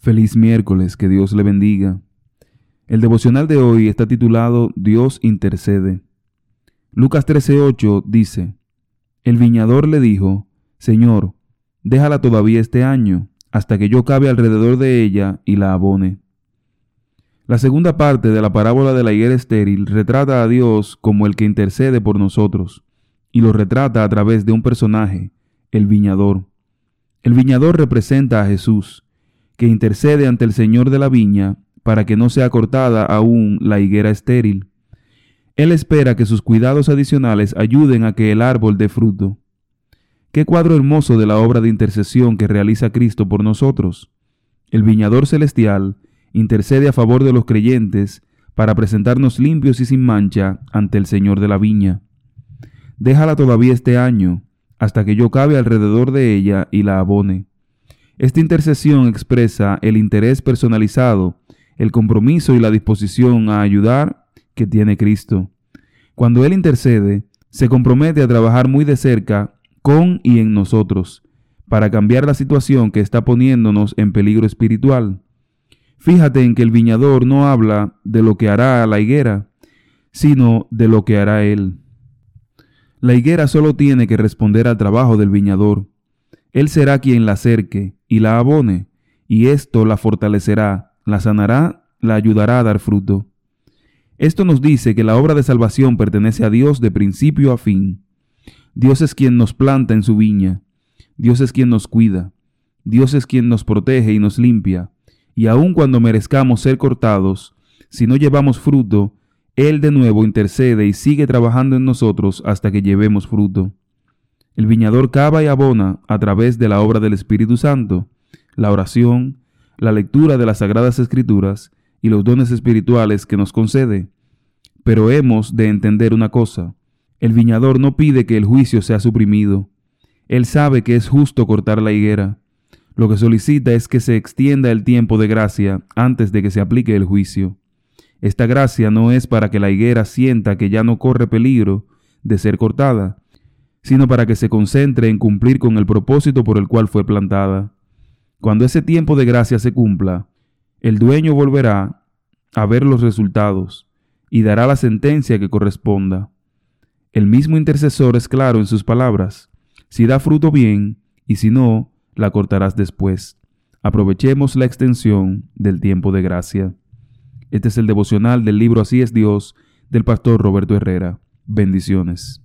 [0.00, 2.00] Feliz miércoles, que Dios le bendiga.
[2.86, 6.00] El devocional de hoy está titulado Dios intercede.
[6.90, 8.54] Lucas 13:8 dice,
[9.24, 10.46] El viñador le dijo,
[10.78, 11.34] Señor,
[11.82, 16.18] déjala todavía este año, hasta que yo cabe alrededor de ella y la abone.
[17.46, 21.36] La segunda parte de la parábola de la higuera estéril retrata a Dios como el
[21.36, 22.84] que intercede por nosotros,
[23.32, 25.30] y lo retrata a través de un personaje,
[25.70, 26.46] el viñador.
[27.22, 29.04] El viñador representa a Jesús,
[29.60, 33.78] que intercede ante el Señor de la viña para que no sea cortada aún la
[33.78, 34.70] higuera estéril.
[35.54, 39.36] Él espera que sus cuidados adicionales ayuden a que el árbol dé fruto.
[40.32, 44.10] Qué cuadro hermoso de la obra de intercesión que realiza Cristo por nosotros.
[44.70, 45.98] El viñador celestial
[46.32, 48.22] intercede a favor de los creyentes
[48.54, 52.00] para presentarnos limpios y sin mancha ante el Señor de la viña.
[52.96, 54.42] Déjala todavía este año,
[54.78, 57.49] hasta que yo cabe alrededor de ella y la abone.
[58.20, 61.40] Esta intercesión expresa el interés personalizado,
[61.78, 65.50] el compromiso y la disposición a ayudar que tiene Cristo.
[66.14, 71.22] Cuando Él intercede, se compromete a trabajar muy de cerca con y en nosotros,
[71.66, 75.22] para cambiar la situación que está poniéndonos en peligro espiritual.
[75.96, 79.48] Fíjate en que el viñador no habla de lo que hará la higuera,
[80.12, 81.78] sino de lo que hará Él.
[83.00, 85.86] La higuera solo tiene que responder al trabajo del viñador.
[86.52, 88.88] Él será quien la acerque y la abone,
[89.28, 93.28] y esto la fortalecerá, la sanará, la ayudará a dar fruto.
[94.18, 98.02] Esto nos dice que la obra de salvación pertenece a Dios de principio a fin.
[98.74, 100.60] Dios es quien nos planta en su viña,
[101.16, 102.32] Dios es quien nos cuida,
[102.82, 104.90] Dios es quien nos protege y nos limpia,
[105.36, 107.54] y aun cuando merezcamos ser cortados,
[107.90, 109.14] si no llevamos fruto,
[109.54, 113.72] Él de nuevo intercede y sigue trabajando en nosotros hasta que llevemos fruto.
[114.56, 118.08] El viñador cava y abona a través de la obra del Espíritu Santo,
[118.56, 119.38] la oración,
[119.78, 121.70] la lectura de las Sagradas Escrituras
[122.02, 124.08] y los dones espirituales que nos concede.
[124.84, 126.74] Pero hemos de entender una cosa,
[127.20, 129.68] el viñador no pide que el juicio sea suprimido.
[130.26, 132.38] Él sabe que es justo cortar la higuera.
[132.96, 136.60] Lo que solicita es que se extienda el tiempo de gracia antes de que se
[136.60, 137.56] aplique el juicio.
[138.22, 141.86] Esta gracia no es para que la higuera sienta que ya no corre peligro
[142.22, 143.18] de ser cortada,
[143.82, 147.72] sino para que se concentre en cumplir con el propósito por el cual fue plantada.
[148.40, 150.26] Cuando ese tiempo de gracia se cumpla,
[150.80, 152.02] el dueño volverá
[152.54, 153.86] a ver los resultados
[154.30, 156.30] y dará la sentencia que corresponda.
[157.12, 159.50] El mismo intercesor es claro en sus palabras.
[159.88, 163.38] Si da fruto bien, y si no, la cortarás después.
[163.82, 166.74] Aprovechemos la extensión del tiempo de gracia.
[167.50, 169.54] Este es el devocional del libro Así es Dios
[169.88, 171.18] del pastor Roberto Herrera.
[171.46, 172.42] Bendiciones.